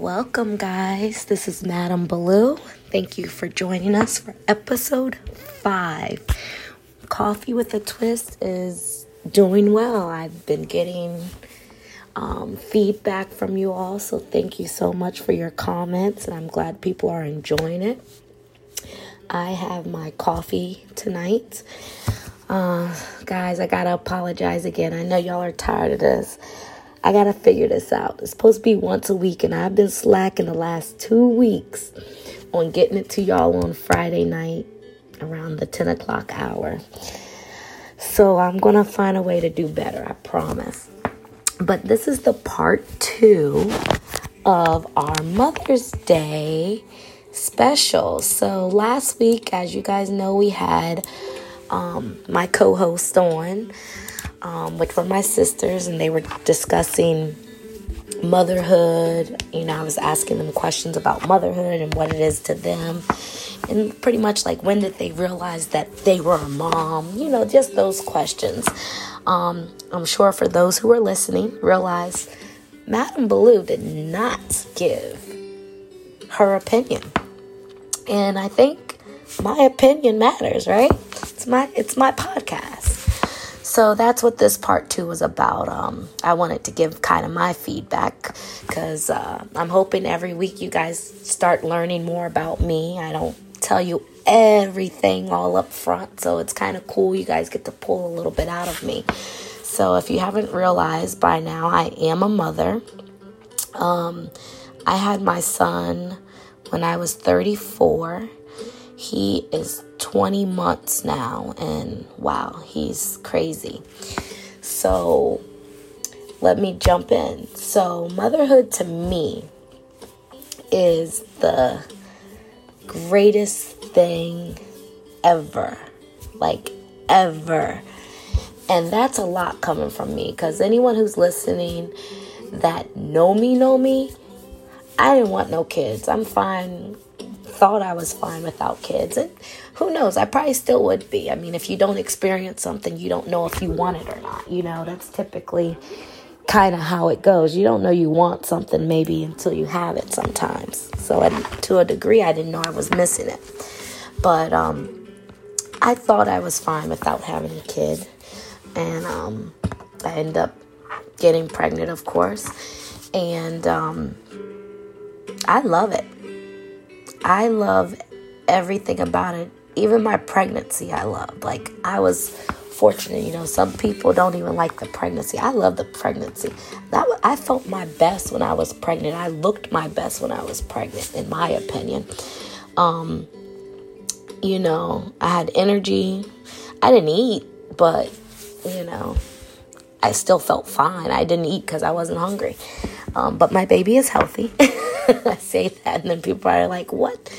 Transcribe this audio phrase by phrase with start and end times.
[0.00, 1.26] Welcome, guys.
[1.26, 2.56] This is Madam Baloo.
[2.90, 6.26] Thank you for joining us for episode five.
[7.10, 10.08] Coffee with a Twist is doing well.
[10.08, 11.22] I've been getting
[12.16, 16.46] um, feedback from you all, so thank you so much for your comments, and I'm
[16.46, 18.00] glad people are enjoying it.
[19.28, 21.62] I have my coffee tonight.
[22.48, 24.94] Uh, guys, I gotta apologize again.
[24.94, 26.38] I know y'all are tired of this.
[27.02, 28.20] I gotta figure this out.
[28.20, 31.92] It's supposed to be once a week, and I've been slacking the last two weeks
[32.52, 34.66] on getting it to y'all on Friday night
[35.20, 36.78] around the 10 o'clock hour.
[37.98, 40.88] So I'm gonna find a way to do better, I promise.
[41.60, 43.70] But this is the part two
[44.44, 46.82] of our Mother's Day
[47.32, 48.20] special.
[48.20, 51.06] So last week, as you guys know, we had
[51.70, 53.72] um, my co host on,
[54.42, 57.36] um, which were my sisters, and they were discussing
[58.22, 59.42] motherhood.
[59.52, 63.02] You know, I was asking them questions about motherhood and what it is to them.
[63.68, 67.16] And pretty much like when did they realize that they were a mom?
[67.16, 68.66] You know, just those questions.
[69.26, 72.34] Um, I'm sure for those who are listening, realize
[72.86, 75.22] Madame Baloo did not give
[76.30, 77.02] her opinion.
[78.08, 78.98] And I think
[79.42, 80.90] my opinion matters, right?
[80.90, 82.89] It's my it's my podcast.
[83.70, 85.68] So that's what this part two was about.
[85.68, 88.34] Um, I wanted to give kind of my feedback
[88.66, 92.98] because uh, I'm hoping every week you guys start learning more about me.
[92.98, 97.14] I don't tell you everything all up front, so it's kind of cool.
[97.14, 99.04] You guys get to pull a little bit out of me.
[99.62, 102.82] So if you haven't realized by now, I am a mother.
[103.74, 104.30] Um,
[104.84, 106.18] I had my son
[106.70, 108.28] when I was 34.
[108.96, 113.82] He is 20 months now, and wow, he's crazy.
[114.60, 115.40] So,
[116.40, 117.46] let me jump in.
[117.54, 119.44] So, motherhood to me
[120.72, 121.84] is the
[122.86, 124.58] greatest thing
[125.22, 125.76] ever.
[126.34, 126.70] Like,
[127.08, 127.82] ever.
[128.68, 131.92] And that's a lot coming from me because anyone who's listening
[132.52, 134.12] that know me, know me,
[134.98, 136.08] I didn't want no kids.
[136.08, 136.96] I'm fine.
[137.60, 139.18] Thought I was fine without kids.
[139.18, 139.30] And
[139.74, 140.16] who knows?
[140.16, 141.30] I probably still would be.
[141.30, 144.18] I mean, if you don't experience something, you don't know if you want it or
[144.22, 144.50] not.
[144.50, 145.76] You know, that's typically
[146.48, 147.54] kind of how it goes.
[147.54, 150.90] You don't know you want something maybe until you have it sometimes.
[150.96, 153.40] So, to a degree, I didn't know I was missing it.
[154.22, 155.08] But um,
[155.82, 158.08] I thought I was fine without having a kid.
[158.74, 159.52] And um,
[160.02, 160.56] I ended up
[161.18, 163.10] getting pregnant, of course.
[163.12, 164.16] And um,
[165.46, 166.06] I love it.
[167.24, 168.00] I love
[168.48, 169.50] everything about it.
[169.76, 171.42] Even my pregnancy, I love.
[171.44, 172.30] Like, I was
[172.80, 175.38] fortunate, you know, some people don't even like the pregnancy.
[175.38, 176.52] I love the pregnancy.
[176.90, 179.14] That I felt my best when I was pregnant.
[179.14, 182.06] I looked my best when I was pregnant, in my opinion.
[182.76, 183.28] Um,
[184.42, 186.24] you know, I had energy.
[186.82, 187.44] I didn't eat,
[187.76, 188.10] but,
[188.64, 189.16] you know,
[190.02, 191.10] I still felt fine.
[191.10, 192.56] I didn't eat because I wasn't hungry.
[193.14, 194.50] Um, but my baby is healthy.
[195.26, 197.32] I say that, and then people are like, what?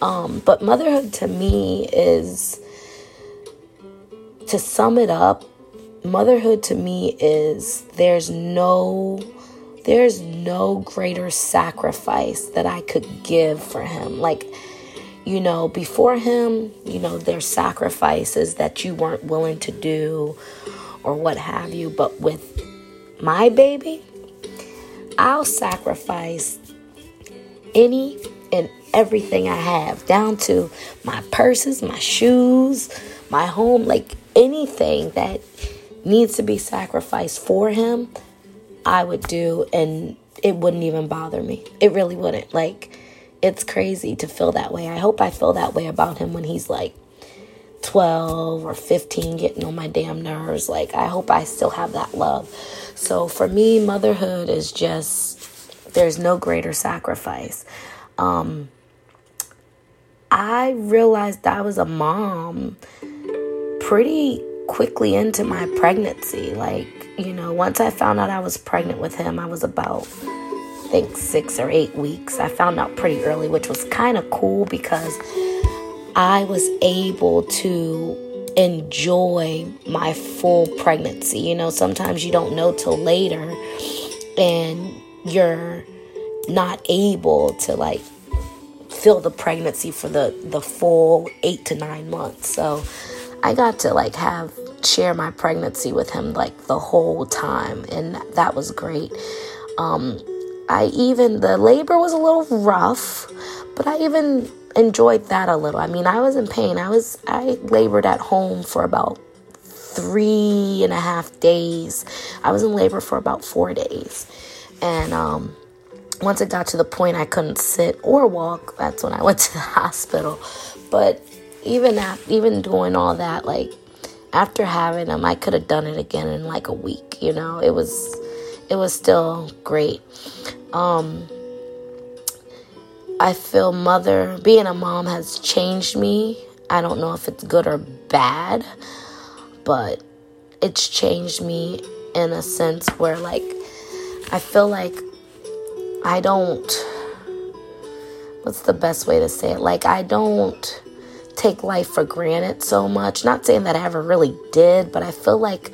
[0.00, 2.60] Um, but motherhood to me is,
[4.48, 5.44] to sum it up,
[6.04, 9.20] motherhood to me is there's no
[9.84, 14.20] there's no greater sacrifice that I could give for him.
[14.20, 14.44] Like,
[15.24, 20.38] you know, before him, you know, there's sacrifices that you weren't willing to do
[21.02, 21.90] or what have you.
[21.90, 22.62] But with
[23.20, 24.02] my baby,
[25.18, 26.58] I'll sacrifice
[27.74, 28.18] any
[28.52, 30.70] and everything I have, down to
[31.04, 32.90] my purses, my shoes,
[33.30, 35.40] my home, like anything that
[36.04, 38.08] needs to be sacrificed for him,
[38.84, 41.64] I would do, and it wouldn't even bother me.
[41.80, 42.52] It really wouldn't.
[42.52, 42.98] Like,
[43.40, 44.88] it's crazy to feel that way.
[44.88, 46.94] I hope I feel that way about him when he's like
[47.82, 50.68] 12 or 15 getting on my damn nerves.
[50.68, 52.48] Like, I hope I still have that love.
[52.94, 55.41] So, for me, motherhood is just,
[55.92, 57.64] there's no greater sacrifice.
[58.18, 58.68] Um,
[60.30, 62.76] I realized I was a mom
[63.80, 66.54] pretty quickly into my pregnancy.
[66.54, 70.08] Like, you know, once I found out I was pregnant with him, I was about,
[70.22, 72.38] I think, six or eight weeks.
[72.38, 75.14] I found out pretty early, which was kind of cool because
[76.16, 81.40] I was able to enjoy my full pregnancy.
[81.40, 83.54] You know, sometimes you don't know till later
[84.38, 85.84] and you're
[86.48, 88.00] not able to like
[88.90, 92.54] feel the pregnancy for the the full 8 to 9 months.
[92.54, 92.84] So
[93.42, 94.52] I got to like have
[94.84, 99.12] share my pregnancy with him like the whole time and that was great.
[99.78, 100.18] Um
[100.72, 103.30] I even, the labor was a little rough,
[103.76, 105.80] but I even enjoyed that a little.
[105.80, 106.78] I mean, I was in pain.
[106.78, 109.18] I was, I labored at home for about
[109.62, 112.06] three and a half days.
[112.42, 114.26] I was in labor for about four days.
[114.82, 115.56] And, um,
[116.22, 119.38] once it got to the point I couldn't sit or walk, that's when I went
[119.38, 120.38] to the hospital.
[120.90, 121.20] But
[121.64, 123.72] even after, even doing all that, like
[124.32, 127.20] after having them, I could have done it again in like a week.
[127.20, 128.16] You know, it was
[128.70, 130.00] it was still great.
[130.72, 131.28] Um,
[133.20, 136.42] I feel mother being a mom has changed me.
[136.70, 138.64] I don't know if it's good or bad,
[139.64, 140.02] but
[140.62, 141.82] it's changed me
[142.14, 143.42] in a sense where like
[144.32, 144.94] I feel like
[146.04, 146.72] I don't
[148.42, 149.60] what's the best way to say it?
[149.60, 150.82] Like I don't
[151.36, 153.24] take life for granted so much.
[153.24, 155.72] Not saying that I ever really did, but I feel like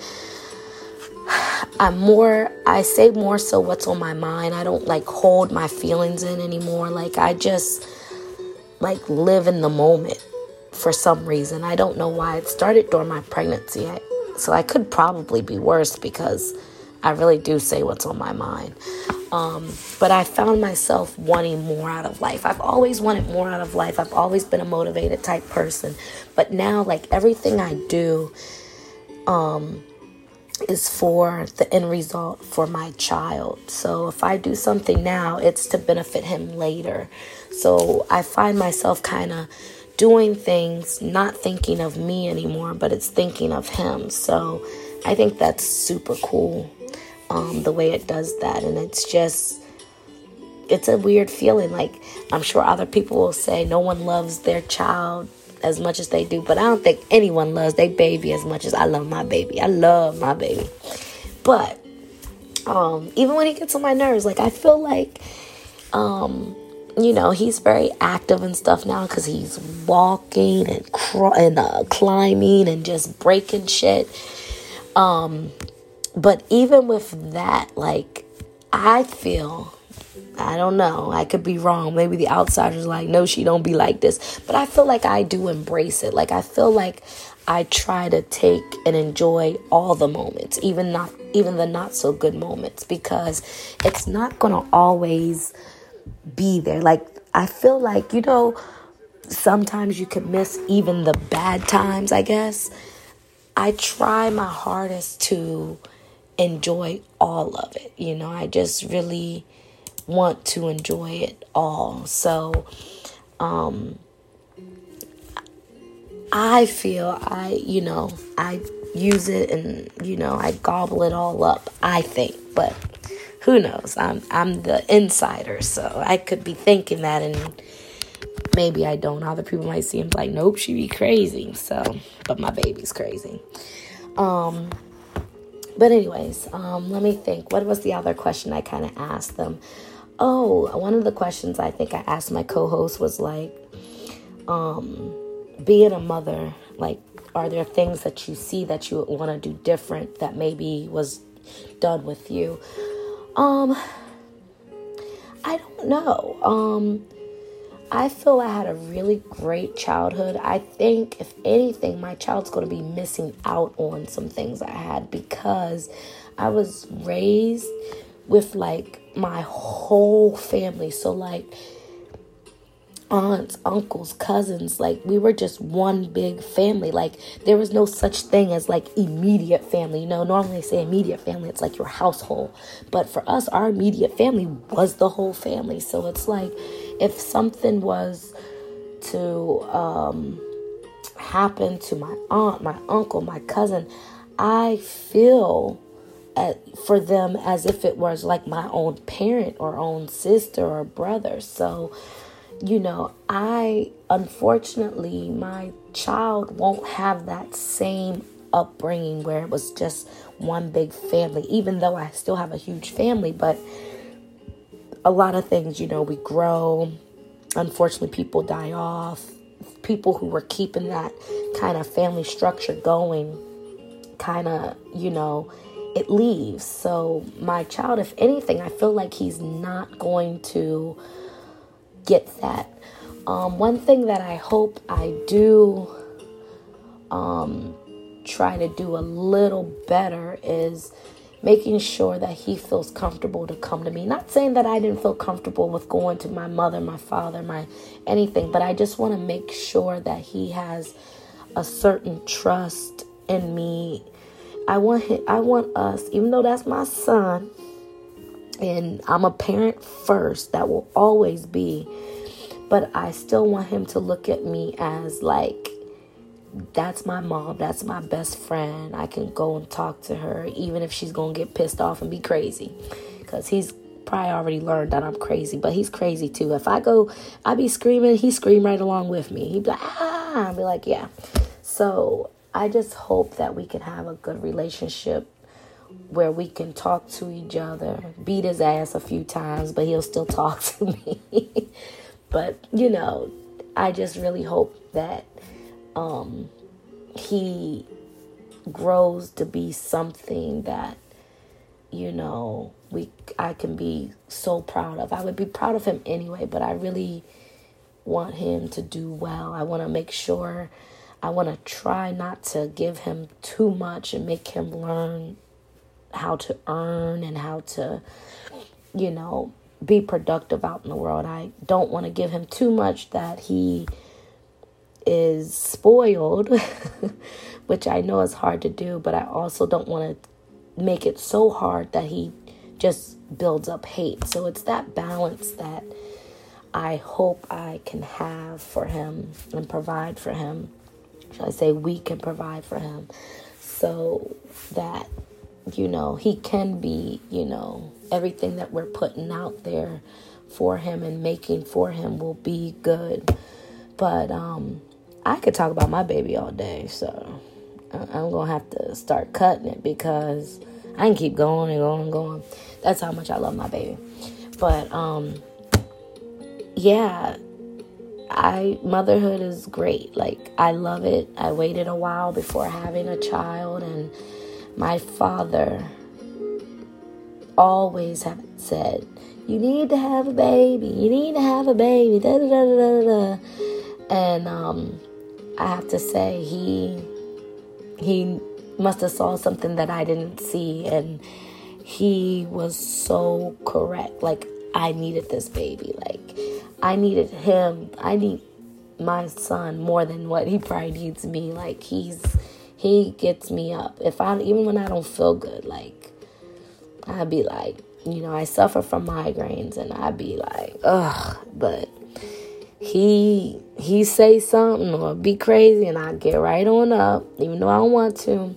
[1.80, 4.54] I'm more, I say more so what's on my mind.
[4.54, 6.90] I don't like hold my feelings in anymore.
[6.90, 7.86] Like I just
[8.80, 10.18] like live in the moment
[10.72, 11.64] for some reason.
[11.64, 12.38] I don't know why.
[12.38, 13.86] It started during my pregnancy.
[13.86, 14.00] I,
[14.36, 16.54] so I could probably be worse because
[17.02, 18.74] I really do say what's on my mind.
[19.30, 22.46] Um, but I found myself wanting more out of life.
[22.46, 24.00] I've always wanted more out of life.
[24.00, 25.94] I've always been a motivated type person.
[26.34, 28.32] But now, like everything I do,
[29.26, 29.84] um,
[30.68, 33.58] is for the end result for my child.
[33.70, 37.08] So if I do something now, it's to benefit him later.
[37.52, 39.46] So I find myself kind of
[39.96, 44.10] doing things not thinking of me anymore, but it's thinking of him.
[44.10, 44.64] So
[45.04, 46.70] I think that's super cool
[47.30, 48.62] um, the way it does that.
[48.62, 49.62] And it's just,
[50.68, 51.70] it's a weird feeling.
[51.70, 51.94] Like,
[52.32, 55.28] I'm sure other people will say no one loves their child
[55.62, 58.64] as much as they do, but I don't think anyone loves their baby as much
[58.64, 59.60] as I love my baby.
[59.60, 60.68] I love my baby.
[61.42, 61.84] But,
[62.66, 65.20] um, even when he gets on my nerves, like, I feel like,
[65.92, 66.54] um,
[66.96, 71.84] you know, he's very active and stuff now because he's walking and, cr- and uh,
[71.90, 74.08] climbing and just breaking shit.
[74.94, 75.50] Um,
[76.16, 78.24] but even with that, like,
[78.72, 79.74] I feel,
[80.38, 81.94] I don't know, I could be wrong.
[81.94, 84.40] Maybe the outsiders like, no, she don't be like this.
[84.46, 86.14] But I feel like I do embrace it.
[86.14, 87.02] Like, I feel like
[87.48, 92.12] I try to take and enjoy all the moments, even not even the not so
[92.12, 93.42] good moments, because
[93.84, 95.54] it's not gonna always
[96.36, 96.82] be there.
[96.82, 98.54] Like I feel like, you know,
[99.28, 102.70] sometimes you can miss even the bad times, I guess.
[103.56, 105.78] I try my hardest to
[106.38, 107.92] enjoy all of it.
[107.96, 109.44] You know, I just really
[110.06, 112.06] want to enjoy it all.
[112.06, 112.66] So,
[113.40, 113.98] um,
[116.32, 118.60] I feel I, you know, I
[118.94, 122.74] use it and, you know, I gobble it all up, I think, but
[123.42, 123.96] who knows?
[123.96, 127.62] I'm I'm the insider, so I could be thinking that and
[128.54, 129.22] maybe I don't.
[129.22, 131.54] Other people might see him like, nope, she be crazy.
[131.54, 131.82] So,
[132.26, 133.40] but my baby's crazy.
[134.18, 134.70] Um
[135.78, 137.52] but, anyways, um, let me think.
[137.52, 139.60] What was the other question I kind of asked them?
[140.18, 143.54] Oh, one of the questions I think I asked my co host was like,
[144.48, 145.14] um,
[145.64, 147.00] being a mother, like,
[147.34, 151.20] are there things that you see that you want to do different that maybe was
[151.78, 152.58] done with you?
[153.36, 153.76] Um,
[155.44, 156.38] I don't know.
[156.42, 157.06] Um,
[157.90, 160.36] I feel I had a really great childhood.
[160.36, 164.70] I think, if anything, my child's going to be missing out on some things I
[164.70, 165.88] had because
[166.36, 167.68] I was raised
[168.26, 170.90] with like my whole family.
[170.90, 171.46] So, like,
[173.10, 176.90] aunts, uncles, cousins, like we were just one big family.
[176.90, 177.14] Like
[177.44, 180.00] there was no such thing as like immediate family.
[180.00, 182.54] You know, normally they say immediate family, it's like your household.
[182.90, 185.80] But for us, our immediate family was the whole family.
[185.80, 186.52] So it's like
[187.00, 188.34] if something was
[189.00, 190.40] to um,
[191.16, 193.88] happen to my aunt, my uncle, my cousin,
[194.38, 195.80] I feel
[196.36, 200.84] at, for them as if it was like my own parent or own sister or
[200.84, 201.40] brother.
[201.40, 201.92] So
[202.62, 210.08] you know, I unfortunately, my child won't have that same upbringing where it was just
[210.38, 213.32] one big family, even though I still have a huge family.
[213.32, 213.58] But
[215.08, 216.92] a lot of things, you know, we grow.
[217.56, 219.24] Unfortunately, people die off.
[219.82, 221.12] People who were keeping that
[221.58, 223.34] kind of family structure going
[224.18, 225.50] kind of, you know,
[225.96, 226.62] it leaves.
[226.62, 231.00] So, my child, if anything, I feel like he's not going to
[232.04, 232.70] get that.
[233.26, 235.88] Um, one thing that I hope I do
[237.10, 237.74] um,
[238.26, 240.92] try to do a little better is
[241.42, 244.06] making sure that he feels comfortable to come to me.
[244.06, 247.66] Not saying that I didn't feel comfortable with going to my mother, my father, my
[248.06, 250.94] anything, but I just want to make sure that he has
[251.56, 254.02] a certain trust in me.
[254.66, 257.50] I want him, I want us, even though that's my son,
[258.60, 261.88] and I'm a parent first, that will always be,
[262.68, 265.67] but I still want him to look at me as like
[266.72, 267.58] that's my mom.
[267.58, 268.94] That's my best friend.
[268.94, 272.02] I can go and talk to her, even if she's going to get pissed off
[272.02, 272.72] and be crazy.
[273.18, 273.72] Because he's
[274.06, 276.54] probably already learned that I'm crazy, but he's crazy too.
[276.54, 277.10] If I go,
[277.44, 279.48] I be screaming, he scream right along with me.
[279.50, 281.08] He'd be like, ah, I'd be like, yeah.
[281.62, 285.30] So I just hope that we can have a good relationship
[286.08, 290.02] where we can talk to each other, beat his ass a few times, but he'll
[290.02, 291.68] still talk to me.
[292.30, 293.30] but, you know,
[293.76, 295.24] I just really hope that
[295.96, 296.50] um,
[297.16, 297.86] he
[298.70, 300.96] grows to be something that
[301.90, 305.12] you know we I can be so proud of.
[305.12, 307.24] I would be proud of him anyway, but I really
[308.04, 309.52] want him to do well.
[309.52, 310.70] I want to make sure
[311.22, 315.36] I want to try not to give him too much and make him learn
[316.14, 318.02] how to earn and how to
[318.94, 319.52] you know
[319.84, 321.26] be productive out in the world.
[321.26, 323.86] I don't want to give him too much that he
[325.08, 326.50] is spoiled,
[327.66, 331.18] which I know is hard to do, but I also don't want to make it
[331.18, 332.30] so hard that he
[332.76, 334.24] just builds up hate.
[334.26, 335.82] So it's that balance that
[336.74, 340.70] I hope I can have for him and provide for him.
[341.32, 343.08] Should I say we can provide for him
[343.60, 344.36] so
[344.74, 345.08] that,
[345.72, 350.02] you know, he can be, you know, everything that we're putting out there
[350.54, 353.36] for him and making for him will be good.
[353.96, 354.82] But um
[355.24, 357.40] I could talk about my baby all day, so
[357.92, 360.60] I'm gonna have to start cutting it because
[360.96, 362.42] I can keep going and going and going.
[362.82, 363.96] That's how much I love my baby.
[364.58, 365.34] But um,
[366.76, 367.36] yeah,
[368.30, 370.16] I motherhood is great.
[370.16, 371.28] Like I love it.
[371.36, 374.10] I waited a while before having a child, and
[374.76, 375.84] my father
[377.56, 379.06] always have said,
[379.46, 380.86] "You need to have a baby.
[380.86, 383.38] You need to have a baby." Da da da da da.
[384.10, 385.00] And um,
[385.58, 387.02] I have to say he
[387.98, 388.40] he
[388.78, 391.20] must have saw something that I didn't see and
[391.84, 394.22] he was so correct.
[394.22, 395.94] Like I needed this baby.
[396.06, 396.38] Like
[396.82, 397.90] I needed him.
[397.98, 398.40] I need
[399.00, 401.52] my son more than what he probably needs me.
[401.52, 402.22] Like he's
[402.76, 403.98] he gets me up.
[404.00, 406.12] If I even when I don't feel good, like
[407.04, 411.88] I'd be like, you know, I suffer from migraines and I'd be like, ugh, but
[412.80, 417.68] he he say something or be crazy and I get right on up, even though
[417.68, 418.54] I don't want to.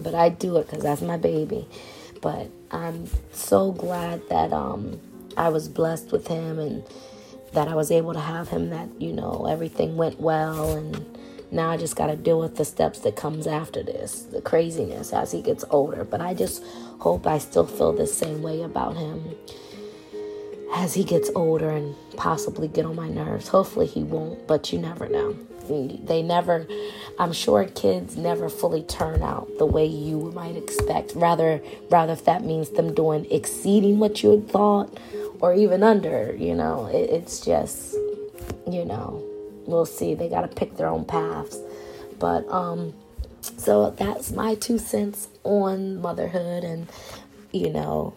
[0.00, 1.66] But I do it because that's my baby.
[2.20, 5.00] But I'm so glad that um
[5.36, 6.84] I was blessed with him and
[7.52, 11.18] that I was able to have him that, you know, everything went well and
[11.52, 15.12] now I just got to deal with the steps that comes after this, the craziness
[15.12, 16.02] as he gets older.
[16.02, 16.64] But I just
[16.98, 19.36] hope I still feel the same way about him
[20.74, 23.48] as he gets older and possibly get on my nerves.
[23.48, 25.36] Hopefully he won't, but you never know.
[25.68, 26.66] They never,
[27.18, 31.12] I'm sure kids never fully turn out the way you might expect.
[31.14, 34.98] Rather, rather if that means them doing exceeding what you had thought
[35.40, 37.94] or even under, you know, it, it's just,
[38.70, 39.22] you know,
[39.66, 40.14] we'll see.
[40.14, 41.56] They got to pick their own paths.
[42.18, 42.92] But, um,
[43.40, 46.88] so that's my two cents on motherhood and,
[47.52, 48.14] you know,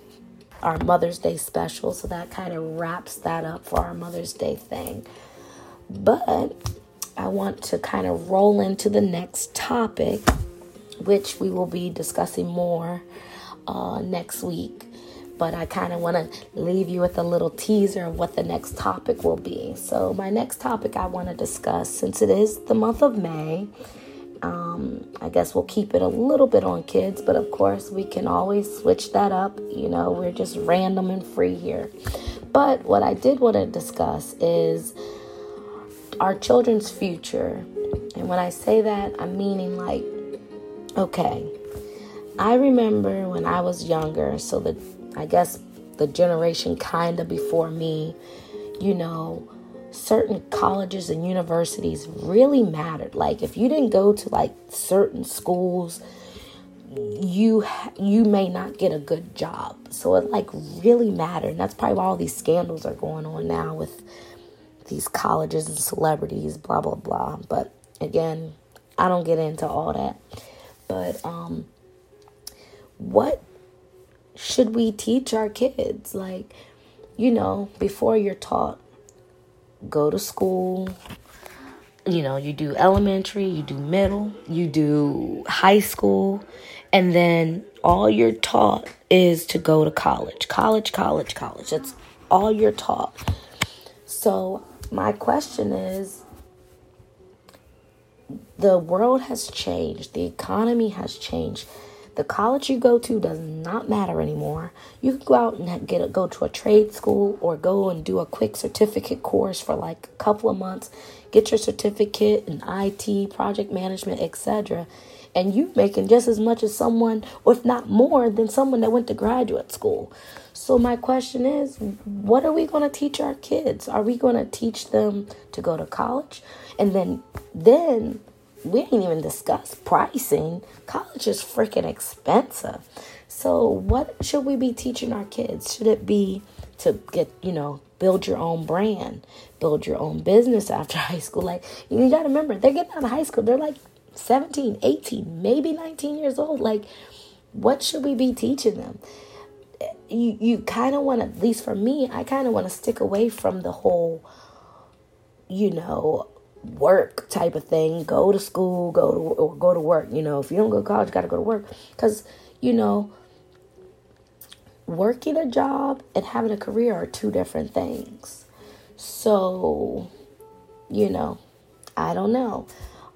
[0.61, 1.93] our Mother's Day special.
[1.93, 5.05] So that kind of wraps that up for our Mother's Day thing.
[5.89, 6.55] But
[7.15, 10.19] I want to kind of roll into the next topic,
[10.99, 13.01] which we will be discussing more
[13.67, 14.83] uh, next week.
[15.37, 18.43] But I kind of want to leave you with a little teaser of what the
[18.43, 19.75] next topic will be.
[19.75, 23.67] So, my next topic I want to discuss, since it is the month of May,
[24.41, 28.03] um, I guess we'll keep it a little bit on kids, but of course, we
[28.03, 29.59] can always switch that up.
[29.71, 31.89] You know, we're just random and free here.
[32.51, 34.93] But what I did want to discuss is
[36.19, 37.63] our children's future.
[38.15, 40.03] And when I say that, I'm meaning like,
[40.97, 41.45] okay,
[42.39, 44.75] I remember when I was younger, so the,
[45.15, 45.59] I guess
[45.97, 48.15] the generation kind of before me,
[48.79, 49.47] you know,
[49.97, 53.15] certain colleges and universities really mattered.
[53.15, 56.01] Like if you didn't go to like certain schools,
[56.95, 57.65] you
[57.99, 59.91] you may not get a good job.
[59.91, 61.51] So it like really mattered.
[61.51, 64.01] And that's probably why all these scandals are going on now with
[64.87, 67.37] these colleges and celebrities, blah blah blah.
[67.49, 68.53] But again,
[68.97, 70.19] I don't get into all that.
[70.87, 71.65] But um
[72.97, 73.43] what
[74.35, 76.13] should we teach our kids?
[76.15, 76.53] Like,
[77.15, 78.79] you know, before you're taught,
[79.89, 80.89] go to school.
[82.05, 86.43] You know, you do elementary, you do middle, you do high school,
[86.93, 90.47] and then all you're taught is to go to college.
[90.47, 91.69] College, college, college.
[91.69, 91.93] That's
[92.31, 93.13] all you're taught.
[94.05, 96.23] So, my question is
[98.57, 101.67] the world has changed, the economy has changed.
[102.17, 104.71] The college you go to does not matter anymore.
[105.01, 108.03] You can go out and get a, go to a trade school or go and
[108.03, 110.89] do a quick certificate course for like a couple of months,
[111.29, 114.87] get your certificate in IT, project management, etc.
[115.35, 118.91] And you making just as much as someone, or if not more, than someone that
[118.91, 120.11] went to graduate school.
[120.53, 123.87] So my question is, what are we going to teach our kids?
[123.87, 126.41] Are we going to teach them to go to college?
[126.79, 127.21] And then
[127.53, 128.21] then
[128.63, 130.61] we didn't even discuss pricing.
[130.85, 132.81] College is freaking expensive.
[133.27, 135.75] So, what should we be teaching our kids?
[135.75, 136.41] Should it be
[136.79, 139.25] to get, you know, build your own brand,
[139.59, 141.43] build your own business after high school?
[141.43, 143.43] Like, you got to remember, they're getting out of high school.
[143.43, 143.75] They're like
[144.15, 146.59] 17, 18, maybe 19 years old.
[146.59, 146.85] Like,
[147.53, 148.99] what should we be teaching them?
[150.09, 152.71] You, you kind of want to, at least for me, I kind of want to
[152.71, 154.23] stick away from the whole,
[155.49, 156.29] you know,
[156.63, 158.03] work type of thing.
[158.03, 160.07] Go to school, go to or go to work.
[160.11, 162.23] You know, if you don't go to college, you got to go to work because
[162.61, 163.11] you know
[164.87, 168.45] working a job and having a career are two different things.
[168.95, 170.09] So,
[170.89, 171.37] you know,
[171.95, 172.67] I don't know.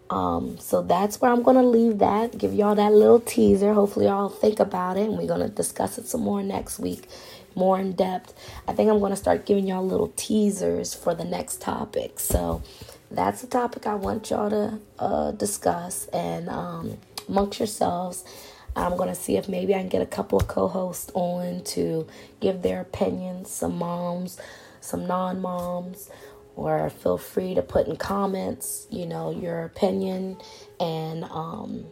[0.09, 2.37] Um, so that's where I'm gonna leave that.
[2.37, 3.73] Give y'all that little teaser.
[3.73, 7.07] Hopefully, y'all think about it, and we're gonna discuss it some more next week,
[7.55, 8.33] more in depth.
[8.67, 12.19] I think I'm gonna start giving y'all little teasers for the next topic.
[12.19, 12.61] So
[13.11, 18.23] that's a topic I want y'all to uh, discuss and um, amongst yourselves.
[18.75, 21.63] I'm going to see if maybe I can get a couple of co hosts on
[21.65, 22.07] to
[22.39, 24.39] give their opinions, some moms,
[24.79, 26.09] some non moms,
[26.55, 30.37] or feel free to put in comments, you know, your opinion,
[30.79, 31.85] and um,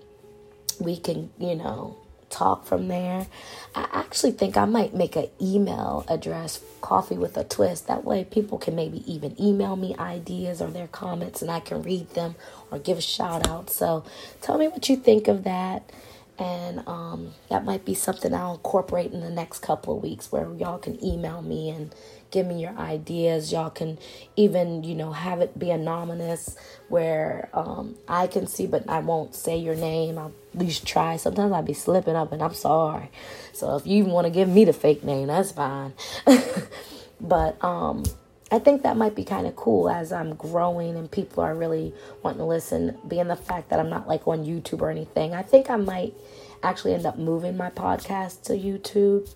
[0.79, 1.97] we can, you know,
[2.29, 3.27] talk from there.
[3.75, 7.87] I actually think I might make an email address, Coffee with a Twist.
[7.87, 11.83] That way, people can maybe even email me ideas or their comments and I can
[11.83, 12.35] read them
[12.71, 13.69] or give a shout out.
[13.69, 14.03] So,
[14.41, 15.89] tell me what you think of that.
[16.39, 20.53] And um, that might be something I'll incorporate in the next couple of weeks where
[20.55, 21.93] y'all can email me and
[22.31, 23.51] give me your ideas.
[23.51, 23.97] Y'all can
[24.37, 26.55] even, you know, have it be anonymous
[26.87, 30.17] where um, I can see, but I won't say your name.
[30.17, 31.17] I'll least try.
[31.17, 33.09] Sometimes I'll be slipping up and I'm sorry.
[33.53, 35.93] So if you want to give me the fake name, that's fine.
[37.21, 38.03] but um,
[38.51, 41.93] I think that might be kind of cool as I'm growing and people are really
[42.23, 45.33] wanting to listen, being the fact that I'm not like on YouTube or anything.
[45.33, 46.13] I think I might
[46.61, 49.33] actually end up moving my podcast to YouTube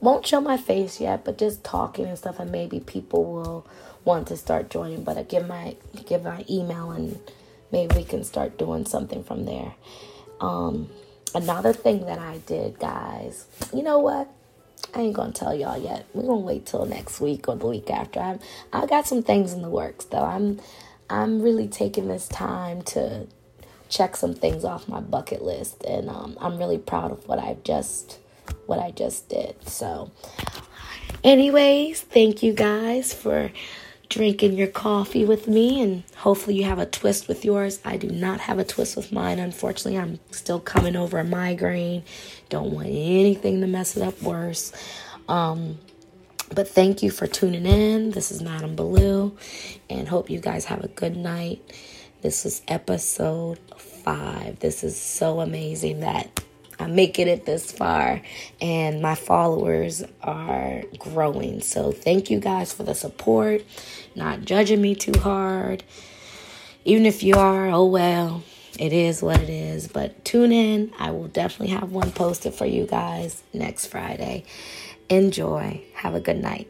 [0.00, 3.66] won't show my face yet, but just talking and stuff, and maybe people will
[4.04, 5.04] want to start joining.
[5.04, 7.18] But I give my give my email, and
[7.72, 9.74] maybe we can start doing something from there.
[10.40, 10.90] Um,
[11.34, 14.30] another thing that I did, guys, you know what?
[14.94, 16.06] I ain't gonna tell y'all yet.
[16.14, 18.20] We're gonna wait till next week or the week after.
[18.20, 18.40] I'm,
[18.72, 20.24] I got some things in the works though.
[20.24, 20.60] I'm
[21.10, 23.26] I'm really taking this time to
[23.88, 27.62] check some things off my bucket list, and um, I'm really proud of what I've
[27.62, 28.18] just
[28.66, 29.56] what I just did.
[29.68, 30.10] So,
[31.24, 33.50] anyways, thank you guys for
[34.08, 37.80] drinking your coffee with me and hopefully you have a twist with yours.
[37.84, 39.38] I do not have a twist with mine.
[39.38, 42.04] Unfortunately, I'm still coming over a migraine.
[42.48, 44.72] Don't want anything to mess it up worse.
[45.28, 45.78] Um,
[46.54, 48.12] but thank you for tuning in.
[48.12, 49.36] This is Madam Baloo
[49.90, 51.60] and hope you guys have a good night.
[52.22, 54.60] This is episode 5.
[54.60, 56.40] This is so amazing that
[56.78, 58.20] I'm making it this far
[58.60, 61.60] and my followers are growing.
[61.60, 63.64] So thank you guys for the support,
[64.14, 65.84] not judging me too hard.
[66.84, 68.42] Even if you are, oh well,
[68.78, 69.88] it is what it is.
[69.88, 70.92] But tune in.
[70.98, 74.44] I will definitely have one posted for you guys next Friday.
[75.08, 75.82] Enjoy.
[75.94, 76.68] Have a good night.